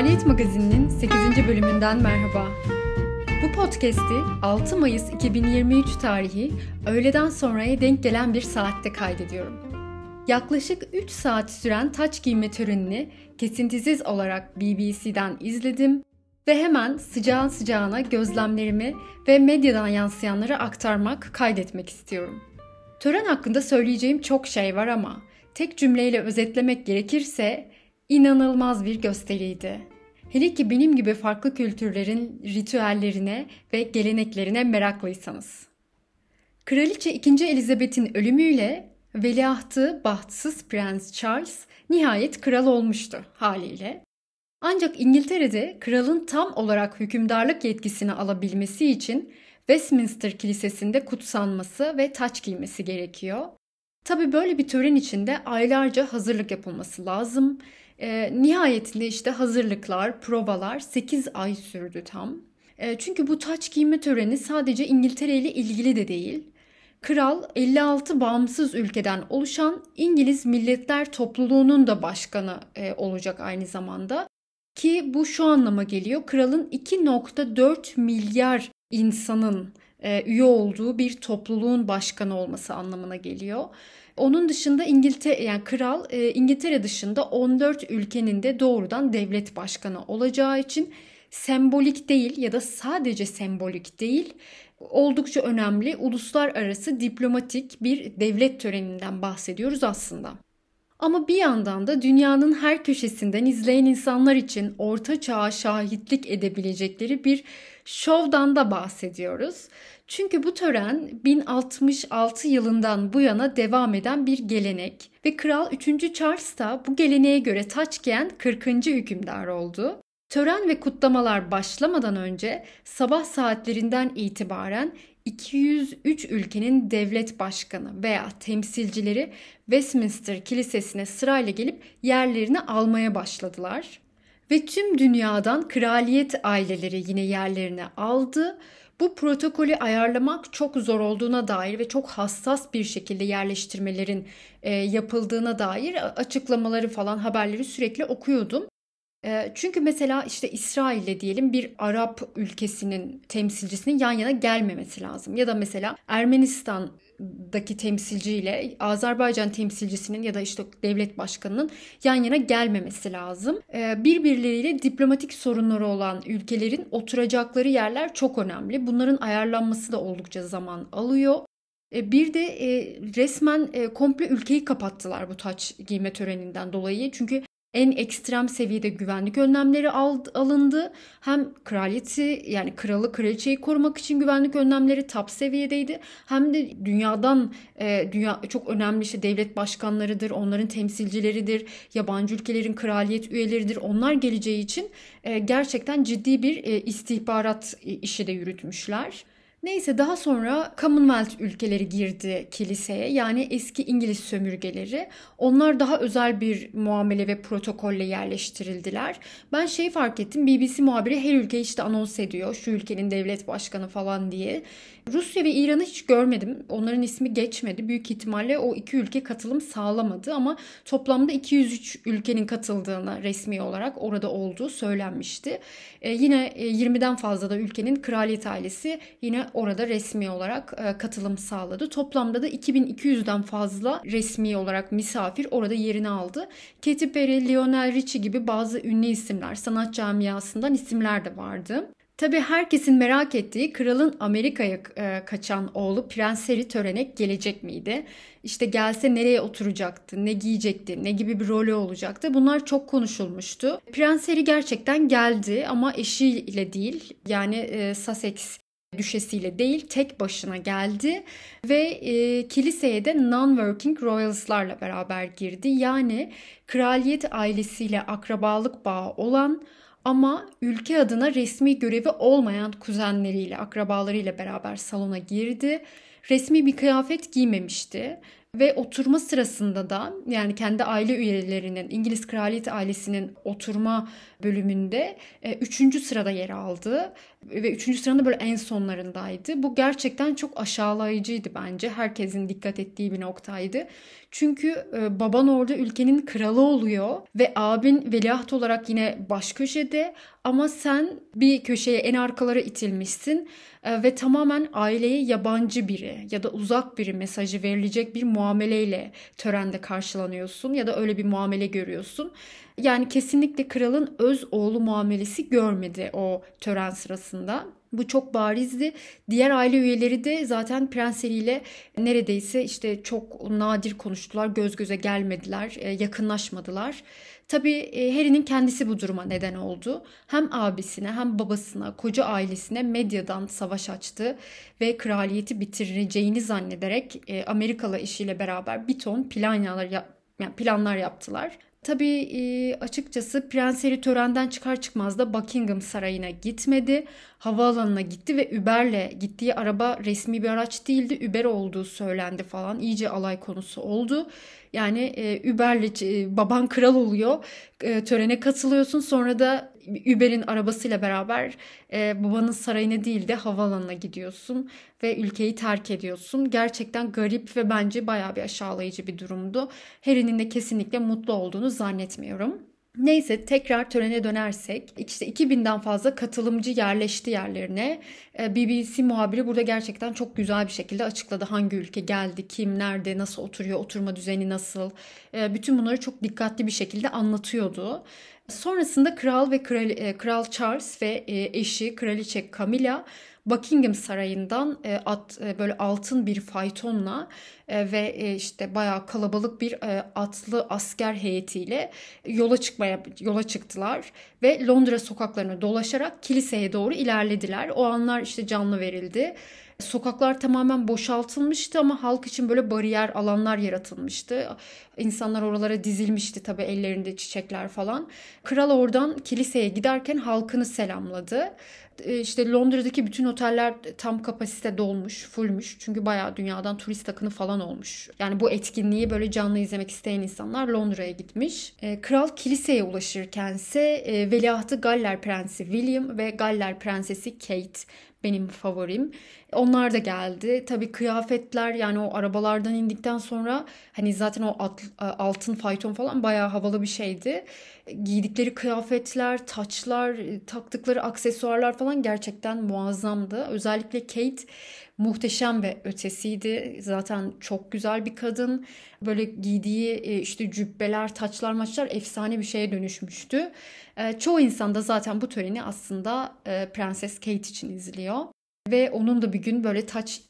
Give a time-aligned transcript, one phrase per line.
[0.00, 1.48] Kraliyet Magazin'in 8.
[1.48, 2.48] bölümünden merhaba.
[3.42, 6.52] Bu podcast'i 6 Mayıs 2023 tarihi
[6.86, 9.60] öğleden sonraya denk gelen bir saatte kaydediyorum.
[10.28, 16.04] Yaklaşık 3 saat süren taç giyme törenini kesintisiz olarak BBC'den izledim
[16.48, 18.94] ve hemen sıcağın sıcağına gözlemlerimi
[19.28, 22.42] ve medyadan yansıyanları aktarmak, kaydetmek istiyorum.
[23.00, 25.22] Tören hakkında söyleyeceğim çok şey var ama
[25.54, 27.70] tek cümleyle özetlemek gerekirse
[28.10, 29.80] inanılmaz bir gösteriydi.
[30.30, 35.66] Hele ki benim gibi farklı kültürlerin ritüellerine ve geleneklerine meraklıysanız.
[36.64, 37.44] Kraliçe 2.
[37.46, 44.04] Elizabeth'in ölümüyle veliahtı bahtsız Prens Charles nihayet kral olmuştu haliyle.
[44.60, 52.84] Ancak İngiltere'de kralın tam olarak hükümdarlık yetkisini alabilmesi için Westminster Kilisesi'nde kutsanması ve taç giymesi
[52.84, 53.48] gerekiyor.
[54.04, 57.58] Tabi böyle bir tören içinde aylarca hazırlık yapılması lazım.
[58.00, 62.36] E, nihayetinde işte hazırlıklar, provalar 8 ay sürdü tam.
[62.78, 66.44] E, çünkü bu taç giyme töreni sadece İngiltere ile ilgili de değil.
[67.00, 74.28] Kral 56 bağımsız ülkeden oluşan İngiliz Milletler Topluluğu'nun da başkanı e, olacak aynı zamanda.
[74.74, 76.26] Ki bu şu anlama geliyor.
[76.26, 83.64] Kralın 2.4 milyar insanın e, üye olduğu bir topluluğun başkanı olması anlamına geliyor.
[84.16, 90.60] Onun dışında İngiltere yani kral e, İngiltere dışında 14 ülkenin de doğrudan devlet başkanı olacağı
[90.60, 90.94] için
[91.30, 94.34] sembolik değil ya da sadece sembolik değil
[94.80, 100.49] oldukça önemli uluslararası diplomatik bir devlet töreninden bahsediyoruz aslında.
[101.00, 107.44] Ama bir yandan da dünyanın her köşesinden izleyen insanlar için orta çağa şahitlik edebilecekleri bir
[107.84, 109.68] şovdan da bahsediyoruz.
[110.06, 116.14] Çünkü bu tören 1066 yılından bu yana devam eden bir gelenek ve Kral 3.
[116.14, 118.66] Charles da bu geleneğe göre taç giyen 40.
[118.66, 120.00] hükümdar oldu.
[120.28, 124.92] Tören ve kutlamalar başlamadan önce sabah saatlerinden itibaren
[125.24, 129.32] 203 ülkenin devlet başkanı veya temsilcileri
[129.70, 134.00] Westminster Kilisesi'ne sırayla gelip yerlerini almaya başladılar.
[134.50, 138.58] Ve tüm dünyadan kraliyet aileleri yine yerlerini aldı
[139.00, 144.26] bu protokolü ayarlamak çok zor olduğuna dair ve çok hassas bir şekilde yerleştirmelerin
[144.62, 148.66] e, yapıldığına dair açıklamaları falan haberleri sürekli okuyordum.
[149.54, 155.36] Çünkü mesela işte İsrail'le diyelim bir Arap ülkesinin temsilcisinin yan yana gelmemesi lazım.
[155.36, 156.90] Ya da mesela Ermenistan
[157.52, 161.70] daki temsilciyle Azerbaycan temsilcisinin ya da işte devlet başkanının
[162.04, 163.60] yan yana gelmemesi lazım.
[163.74, 168.86] Birbirleriyle diplomatik sorunları olan ülkelerin oturacakları yerler çok önemli.
[168.86, 171.34] Bunların ayarlanması da oldukça zaman alıyor.
[171.92, 172.46] Bir de
[173.16, 177.10] resmen komple ülkeyi kapattılar bu taç giyme töreninden dolayı.
[177.10, 177.42] Çünkü
[177.74, 180.92] en ekstrem seviyede güvenlik önlemleri alındı.
[181.20, 186.00] Hem kraliyeti yani kralı kraliçeyi korumak için güvenlik önlemleri top seviyedeydi.
[186.26, 193.32] Hem de dünyadan e, dünya çok önemli işte devlet başkanlarıdır, onların temsilcileridir, yabancı ülkelerin kraliyet
[193.32, 193.76] üyeleridir.
[193.76, 194.90] Onlar geleceği için
[195.24, 199.24] e, gerçekten ciddi bir e, istihbarat işi de yürütmüşler.
[199.62, 205.08] Neyse daha sonra Commonwealth ülkeleri girdi kiliseye yani eski İngiliz sömürgeleri.
[205.38, 209.16] Onlar daha özel bir muamele ve protokolle yerleştirildiler.
[209.52, 213.88] Ben şey fark ettim BBC muhabiri her ülke işte anons ediyor şu ülkenin devlet başkanı
[213.88, 214.62] falan diye.
[215.12, 216.62] Rusya ve İran'ı hiç görmedim.
[216.68, 217.88] Onların ismi geçmedi.
[217.88, 224.30] Büyük ihtimalle o iki ülke katılım sağlamadı ama toplamda 203 ülkenin katıldığını resmi olarak orada
[224.30, 225.60] olduğu söylenmişti.
[226.02, 231.38] Ee, yine 20'den e, fazla da ülkenin kraliyet ailesi yine orada resmi olarak e, katılım
[231.38, 231.88] sağladı.
[231.88, 236.48] Toplamda da 2200'den fazla resmi olarak misafir orada yerini aldı.
[236.84, 241.90] Katy Perry, Lionel Richie gibi bazı ünlü isimler, sanat camiasından isimler de vardı.
[242.20, 248.06] Tabi herkesin merak ettiği kralın Amerika'ya e, kaçan oğlu Prens Harry törene gelecek miydi?
[248.44, 252.34] İşte gelse nereye oturacaktı, ne giyecekti, ne gibi bir rolü olacaktı?
[252.34, 253.80] Bunlar çok konuşulmuştu.
[253.92, 258.58] Prens Harry gerçekten geldi ama eşiyle değil yani e, Sussex
[258.98, 261.22] düşesiyle değil tek başına geldi
[261.68, 265.68] ve e, kiliseye de non-working royals'larla beraber girdi.
[265.68, 266.32] Yani
[266.66, 269.62] kraliyet ailesiyle akrabalık bağı olan
[270.04, 275.84] ama ülke adına resmi görevi olmayan kuzenleriyle, akrabalarıyla beraber salona girdi
[276.30, 278.20] resmi bir kıyafet giymemişti.
[278.54, 284.08] Ve oturma sırasında da yani kendi aile üyelerinin İngiliz kraliyet ailesinin oturma
[284.42, 287.12] bölümünde e, üçüncü sırada yer aldı.
[287.44, 289.62] Ve üçüncü sıranın böyle en sonlarındaydı.
[289.62, 291.88] Bu gerçekten çok aşağılayıcıydı bence.
[291.88, 293.86] Herkesin dikkat ettiği bir noktaydı.
[294.30, 300.14] Çünkü e, baban orada ülkenin kralı oluyor ve abin veliaht olarak yine baş köşede
[300.44, 303.48] ama sen bir köşeye en arkalara itilmişsin
[303.82, 309.80] e, ve tamamen aileye yabancı biri ya da uzak biri mesajı verilecek bir muameleyle törende
[309.80, 312.32] karşılanıyorsun ya da öyle bir muamele görüyorsun.
[312.78, 317.66] Yani kesinlikle kralın öz oğlu muamelesi görmedi o tören sırasında.
[317.92, 318.92] Bu çok barizdi.
[319.30, 321.62] Diğer aile üyeleri de zaten Prens ile
[321.98, 324.46] neredeyse işte çok nadir konuştular.
[324.46, 327.02] Göz göze gelmediler, e, yakınlaşmadılar.
[327.50, 330.02] Tabii e, Harry'nin kendisi bu duruma neden oldu.
[330.26, 334.36] Hem abisine hem babasına, koca ailesine medyadan savaş açtı
[334.80, 339.88] ve kraliyeti bitireceğini zannederek e, Amerikalı eşiyle beraber bir ton planlar,
[340.38, 341.58] yani planlar yaptılar.
[341.82, 347.04] Tabii e, açıkçası Prens Harry törenden çıkar çıkmaz da Buckingham Sarayı'na gitmedi.
[347.38, 351.28] Havaalanına gitti ve Uber'le gittiği araba resmi bir araç değildi.
[351.30, 352.80] Uber olduğu söylendi falan.
[352.80, 354.26] İyice alay konusu oldu.
[354.72, 357.44] Yani e, Uber'le e, baban kral oluyor.
[357.80, 359.00] E, törene katılıyorsun.
[359.00, 359.72] Sonra da
[360.16, 361.56] Uber'in arabasıyla beraber
[361.92, 364.70] e, babanın sarayına değil de havaalanına gidiyorsun
[365.02, 366.50] ve ülkeyi terk ediyorsun.
[366.50, 369.70] Gerçekten garip ve bence bayağı bir aşağılayıcı bir durumdu.
[370.04, 372.69] Harry'nin de kesinlikle mutlu olduğunu zannetmiyorum.
[372.98, 378.00] Neyse tekrar törene dönersek işte 2000'den fazla katılımcı yerleşti yerlerine.
[378.38, 383.18] Ee, BBC muhabiri burada gerçekten çok güzel bir şekilde açıkladı hangi ülke geldi, kim, nerede,
[383.18, 384.90] nasıl oturuyor, oturma düzeni nasıl.
[385.34, 388.04] Ee, bütün bunları çok dikkatli bir şekilde anlatıyordu.
[388.48, 393.04] Sonrasında kral ve kral, e, kral Charles ve e, eşi kraliçe Camilla
[393.50, 397.28] Buckingham Sarayı'ndan e, at e, böyle altın bir faytonla
[397.68, 401.90] e, ve e, işte bayağı kalabalık bir e, atlı asker heyetiyle
[402.26, 404.12] yola çıkmaya yola çıktılar
[404.42, 407.68] ve Londra sokaklarını dolaşarak kiliseye doğru ilerlediler.
[407.68, 409.34] O anlar işte canlı verildi.
[409.80, 414.56] Sokaklar tamamen boşaltılmıştı ama halk için böyle bariyer alanlar yaratılmıştı.
[414.96, 418.08] İnsanlar oralara dizilmişti tabii ellerinde çiçekler falan.
[418.44, 421.52] Kral oradan kiliseye giderken halkını selamladı.
[422.04, 425.76] E, işte Londra'daki bütün oteller tam kapasite dolmuş, fullmüş.
[425.78, 428.10] Çünkü bayağı dünyadan turist akını falan olmuş.
[428.18, 431.72] Yani bu etkinliği böyle canlı izlemek isteyen insanlar Londra'ya gitmiş.
[431.82, 437.80] E, kral kiliseye ulaşırkense e, veliahtı Galler Prensi William ve Galler Prensesi Kate
[438.24, 439.12] benim favorim.
[439.52, 440.64] Onlar da geldi.
[440.68, 446.48] Tabii kıyafetler yani o arabalardan indikten sonra hani zaten o at, altın fayton falan bayağı
[446.48, 447.44] havalı bir şeydi.
[448.04, 450.16] Giydikleri kıyafetler, taçlar,
[450.46, 453.44] taktıkları aksesuarlar falan gerçekten muazzamdı.
[453.44, 454.42] Özellikle Kate
[454.98, 456.76] muhteşem ve ötesiydi.
[456.80, 458.66] Zaten çok güzel bir kadın.
[459.02, 463.52] Böyle giydiği e, işte cübbeler, taçlar, maçlar efsane bir şeye dönüşmüştü.
[463.96, 468.24] E, çoğu insan da zaten bu töreni aslında e, Prenses Kate için izliyor.
[468.70, 470.22] Ve onun da bir gün böyle taç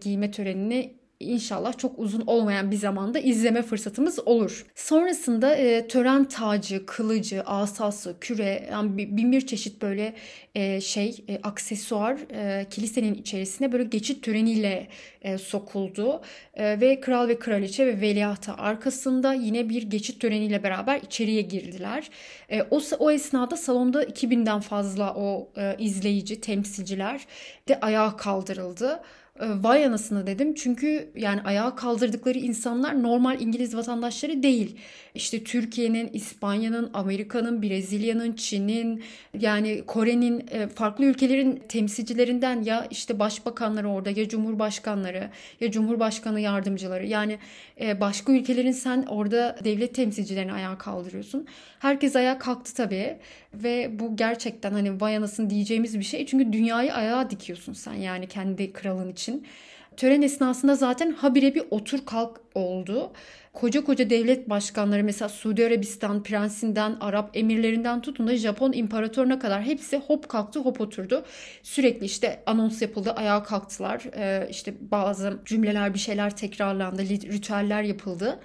[0.00, 4.66] giyme törenini inşallah çok uzun olmayan bir zamanda izleme fırsatımız olur.
[4.74, 10.14] Sonrasında e, tören tacı, kılıcı, asası, küre, yani bin bir çeşit böyle
[10.54, 14.88] e, şey e, aksesuar e, kilisenin içerisine böyle geçit töreniyle
[15.22, 16.20] e, sokuldu
[16.54, 22.10] e, ve kral ve kraliçe ve veliahtı arkasında yine bir geçit töreniyle beraber içeriye girdiler.
[22.50, 27.26] E, o o esnada salonda 2000'den fazla o e, izleyici, temsilciler
[27.68, 29.00] de ayağa kaldırıldı.
[29.40, 30.54] Ee, vay anasını dedim.
[30.54, 34.76] Çünkü yani ayağa kaldırdıkları insanlar normal İngiliz vatandaşları değil.
[35.14, 39.02] İşte Türkiye'nin, İspanya'nın, Amerika'nın, Brezilya'nın, Çin'in
[39.40, 45.30] yani Kore'nin e, farklı ülkelerin temsilcilerinden ya işte başbakanları orada ya cumhurbaşkanları
[45.60, 47.38] ya cumhurbaşkanı yardımcıları yani
[47.80, 51.46] e, başka ülkelerin sen orada devlet temsilcilerini ayağa kaldırıyorsun.
[51.78, 53.16] Herkes ayağa kalktı tabii
[53.54, 56.26] ve bu gerçekten hani vay anasını diyeceğimiz bir şey.
[56.26, 59.27] Çünkü dünyayı ayağa dikiyorsun sen yani kendi kralın için.
[59.96, 63.12] Tören esnasında zaten habire bir otur kalk oldu.
[63.52, 69.62] Koca koca devlet başkanları mesela Suudi Arabistan prensinden, Arap emirlerinden tutun da Japon imparatoruna kadar
[69.62, 71.24] hepsi hop kalktı hop oturdu.
[71.62, 74.02] Sürekli işte anons yapıldı, ayağa kalktılar.
[74.16, 78.40] Ee, işte bazı cümleler bir şeyler tekrarlandı, ritüeller yapıldı.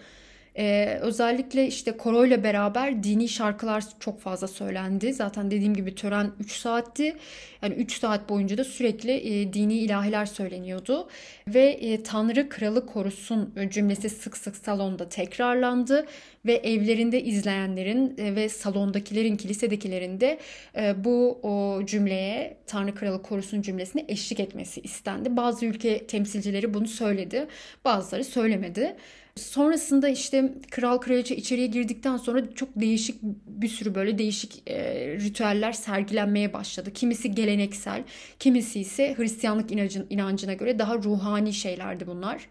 [0.58, 5.14] Ee, özellikle işte koroyla beraber dini şarkılar çok fazla söylendi.
[5.14, 7.16] Zaten dediğim gibi tören 3 saatti.
[7.62, 11.08] Yani 3 saat boyunca da sürekli e, dini ilahiler söyleniyordu.
[11.48, 16.06] Ve e, Tanrı kralı korusun cümlesi sık sık salonda tekrarlandı.
[16.46, 20.40] Ve evlerinde izleyenlerin e, ve salondakilerin, kilisedekilerin de
[20.76, 25.38] e, bu o cümleye Tanrı kralı korusun cümlesine eşlik etmesi istendi.
[25.38, 27.48] Bazı ülke temsilcileri bunu söyledi.
[27.86, 28.96] Bazıları söylemedi.
[29.36, 33.16] Sonrasında işte kral kraliçe içeriye girdikten sonra çok değişik
[33.48, 36.94] bir sürü böyle değişik e, ritüeller sergilenmeye başladı.
[36.94, 38.04] Kimisi geleneksel,
[38.40, 42.48] kimisi ise Hristiyanlık inancın, inancına göre daha ruhani şeylerdi bunlar.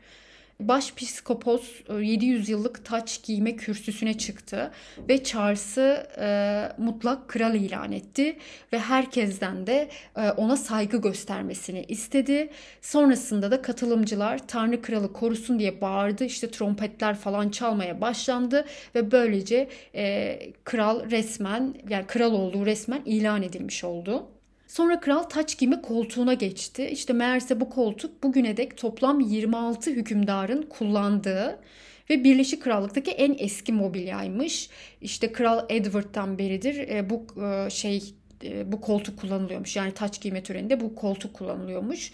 [0.69, 4.71] Başpiskopos 700 e, yıllık taç giyme kürsüsüne çıktı
[5.09, 8.37] ve Charles'ı e, mutlak kral ilan etti
[8.73, 12.51] ve herkesten de e, ona saygı göstermesini istedi.
[12.81, 16.25] Sonrasında da katılımcılar Tanrı kralı korusun diye bağırdı.
[16.25, 18.65] İşte trompetler falan çalmaya başlandı
[18.95, 24.32] ve böylece e, kral resmen yani kral olduğu resmen ilan edilmiş oldu.
[24.73, 26.89] Sonra kral taç giyme koltuğuna geçti.
[26.93, 31.61] İşte meğerse bu koltuk bugüne dek toplam 26 hükümdarın kullandığı
[32.11, 34.71] ve Birleşik Krallık'taki en eski mobilyaymış.
[35.01, 38.15] İşte Kral Edward'dan beridir e, bu e, şey
[38.45, 39.77] e, bu koltuk kullanılıyormuş.
[39.77, 42.13] Yani taç giyme töreninde bu koltuk kullanılıyormuş.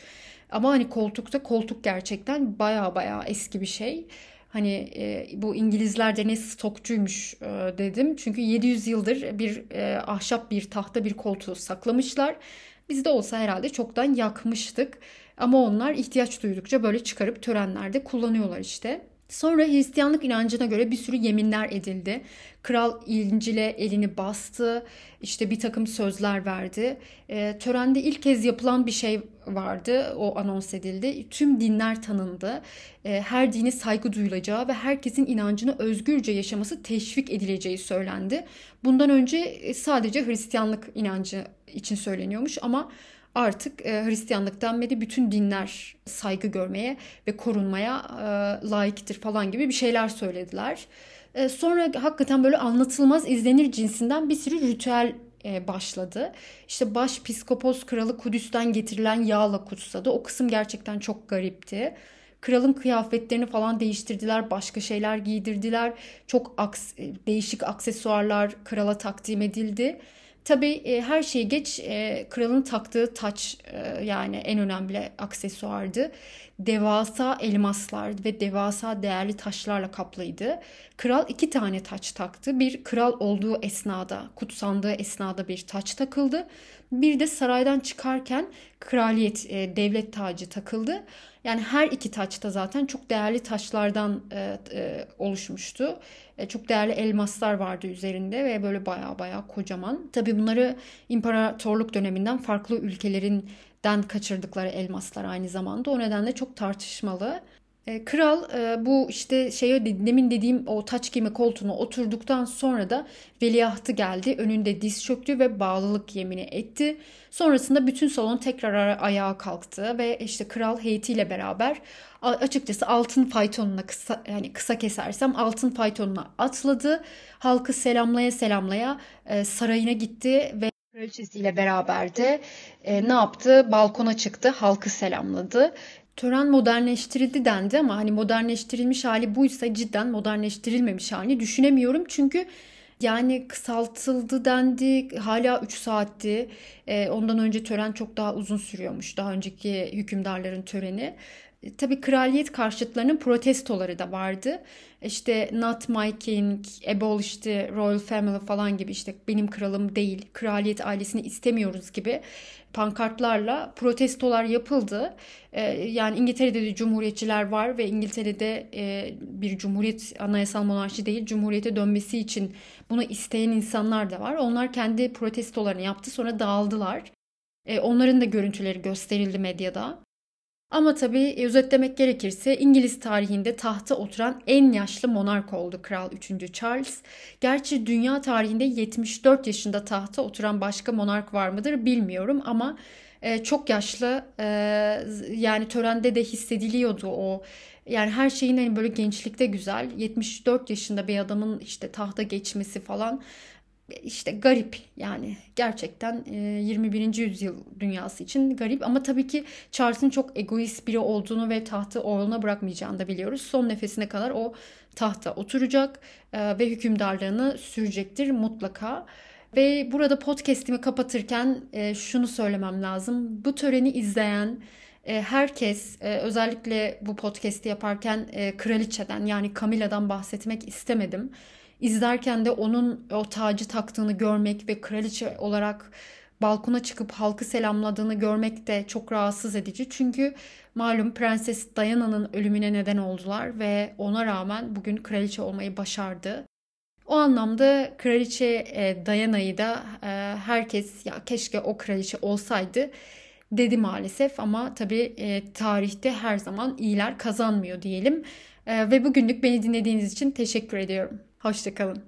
[0.50, 4.06] Ama hani koltukta koltuk gerçekten baya baya eski bir şey.
[4.48, 7.46] Hani e, bu İngilizler de ne stokçuymuş e,
[7.78, 8.16] dedim.
[8.16, 12.36] Çünkü 700 yıldır bir e, ahşap bir tahta bir koltuğu saklamışlar.
[12.88, 14.98] Biz de olsa herhalde çoktan yakmıştık.
[15.36, 19.06] Ama onlar ihtiyaç duydukça böyle çıkarıp törenlerde kullanıyorlar işte.
[19.28, 22.20] Sonra Hristiyanlık inancına göre bir sürü yeminler edildi.
[22.62, 24.86] Kral İncil'e elini bastı,
[25.22, 26.98] işte bir takım sözler verdi.
[27.28, 31.28] E, törende ilk kez yapılan bir şey vardı, o anons edildi.
[31.30, 32.62] Tüm dinler tanındı.
[33.04, 38.44] E, her dini saygı duyulacağı ve herkesin inancını özgürce yaşaması teşvik edileceği söylendi.
[38.84, 41.44] Bundan önce sadece Hristiyanlık inancı
[41.74, 42.90] için söyleniyormuş ama
[43.38, 48.02] artık e, Hristiyanlık denmedi bütün dinler saygı görmeye ve korunmaya
[48.62, 50.86] e, layıktır falan gibi bir şeyler söylediler.
[51.34, 55.14] E, sonra hakikaten böyle anlatılmaz izlenir cinsinden bir sürü ritüel
[55.44, 56.32] e, başladı.
[56.68, 60.10] İşte baş piskopos kralı Kudüs'ten getirilen yağla kutsadı.
[60.10, 61.94] O kısım gerçekten çok garipti.
[62.40, 65.92] Kralın kıyafetlerini falan değiştirdiler, başka şeyler giydirdiler.
[66.26, 66.92] Çok aks
[67.26, 70.00] değişik aksesuarlar krala takdim edildi.
[70.48, 76.12] Tabii e, her şeyi geç e, kralın taktığı taç e, yani en önemli aksesuardı.
[76.58, 80.60] Devasa elmaslar ve devasa değerli taşlarla kaplıydı.
[80.96, 82.60] Kral iki tane taç taktı.
[82.60, 86.46] Bir kral olduğu esnada, kutsandığı esnada bir taç takıldı.
[86.92, 88.46] Bir de saraydan çıkarken
[88.80, 91.04] kraliyet, e, devlet tacı takıldı.
[91.48, 96.00] Yani her iki taç da zaten çok değerli taşlardan e, e, oluşmuştu.
[96.38, 100.10] E, çok değerli elmaslar vardı üzerinde ve böyle baya baya kocaman.
[100.12, 100.76] Tabii bunları
[101.08, 105.90] imparatorluk döneminden farklı ülkelerinden kaçırdıkları elmaslar aynı zamanda.
[105.90, 107.40] O nedenle çok tartışmalı.
[107.88, 113.06] E, kral e, bu işte şey demin dediğim o taç giyme koltuğuna oturduktan sonra da
[113.42, 114.34] veliahtı geldi.
[114.38, 116.96] Önünde diz çöktü ve bağlılık yemini etti.
[117.30, 121.76] Sonrasında bütün salon tekrar ayağa kalktı ve işte kral heyetiyle beraber
[122.22, 127.04] açıkçası altın faytonuna kısa yani kısa kesersem altın faytonuna atladı.
[127.38, 132.40] Halkı selamlaya selamlaya e, sarayına gitti ve kraliçesiyle beraber de
[132.84, 133.68] e, ne yaptı?
[133.72, 135.74] Balkona çıktı, halkı selamladı
[136.18, 142.04] tören modernleştirildi dendi ama hani modernleştirilmiş hali buysa cidden modernleştirilmemiş halini düşünemiyorum.
[142.08, 142.46] Çünkü
[143.00, 146.48] yani kısaltıldı dendi hala 3 saatti.
[146.86, 149.16] Ee, ondan önce tören çok daha uzun sürüyormuş.
[149.16, 151.14] Daha önceki hükümdarların töreni.
[151.62, 154.62] E, tabii kraliyet karşıtlarının protestoları da vardı.
[155.02, 156.64] İşte not my king,
[156.96, 162.20] abolish the royal family falan gibi işte benim kralım değil, kraliyet ailesini istemiyoruz gibi
[162.78, 165.16] pankartlarla protestolar yapıldı.
[165.52, 171.76] Ee, yani İngiltere'de de cumhuriyetçiler var ve İngiltere'de e, bir cumhuriyet anayasal monarşi değil cumhuriyete
[171.76, 172.56] dönmesi için
[172.90, 174.34] bunu isteyen insanlar da var.
[174.34, 177.02] Onlar kendi protestolarını yaptı sonra dağıldılar.
[177.66, 179.98] Ee, onların da görüntüleri gösterildi medyada.
[180.70, 186.52] Ama tabii özetlemek gerekirse İngiliz tarihinde tahta oturan en yaşlı monark oldu Kral 3.
[186.52, 187.02] Charles.
[187.40, 192.78] Gerçi dünya tarihinde 74 yaşında tahta oturan başka monark var mıdır bilmiyorum ama
[193.22, 194.44] e, çok yaşlı e,
[195.30, 197.42] yani törende de hissediliyordu o
[197.86, 203.22] yani her şeyin hani böyle gençlikte güzel 74 yaşında bir adamın işte tahta geçmesi falan
[204.02, 207.14] işte garip yani gerçekten 21.
[207.14, 212.42] yüzyıl dünyası için garip ama tabii ki Charles'ın çok egoist biri olduğunu ve tahtı oğluna
[212.42, 213.42] bırakmayacağını da biliyoruz.
[213.42, 214.54] Son nefesine kadar o
[214.94, 216.00] tahta oturacak
[216.34, 219.06] ve hükümdarlığını sürecektir mutlaka.
[219.56, 221.62] Ve burada podcast'imi kapatırken
[221.94, 223.44] şunu söylemem lazım.
[223.44, 224.58] Bu töreni izleyen
[225.04, 228.26] herkes özellikle bu podcast'i yaparken
[228.58, 231.30] kraliçeden yani Camilla'dan bahsetmek istemedim
[231.80, 235.90] izlerken de onun o tacı taktığını görmek ve kraliçe olarak
[236.42, 239.88] balkona çıkıp halkı selamladığını görmek de çok rahatsız edici.
[239.90, 240.34] Çünkü
[240.74, 246.44] malum Prenses Diana'nın ölümüne neden oldular ve ona rağmen bugün kraliçe olmayı başardı.
[247.06, 250.06] O anlamda kraliçe e, Diana'yı da e,
[250.46, 252.90] herkes ya keşke o kraliçe olsaydı
[253.52, 258.24] dedi maalesef ama tabii e, tarihte her zaman iyiler kazanmıyor diyelim.
[258.66, 261.20] Ve bugünlük beni dinlediğiniz için teşekkür ediyorum.
[261.38, 262.07] Hoşçakalın.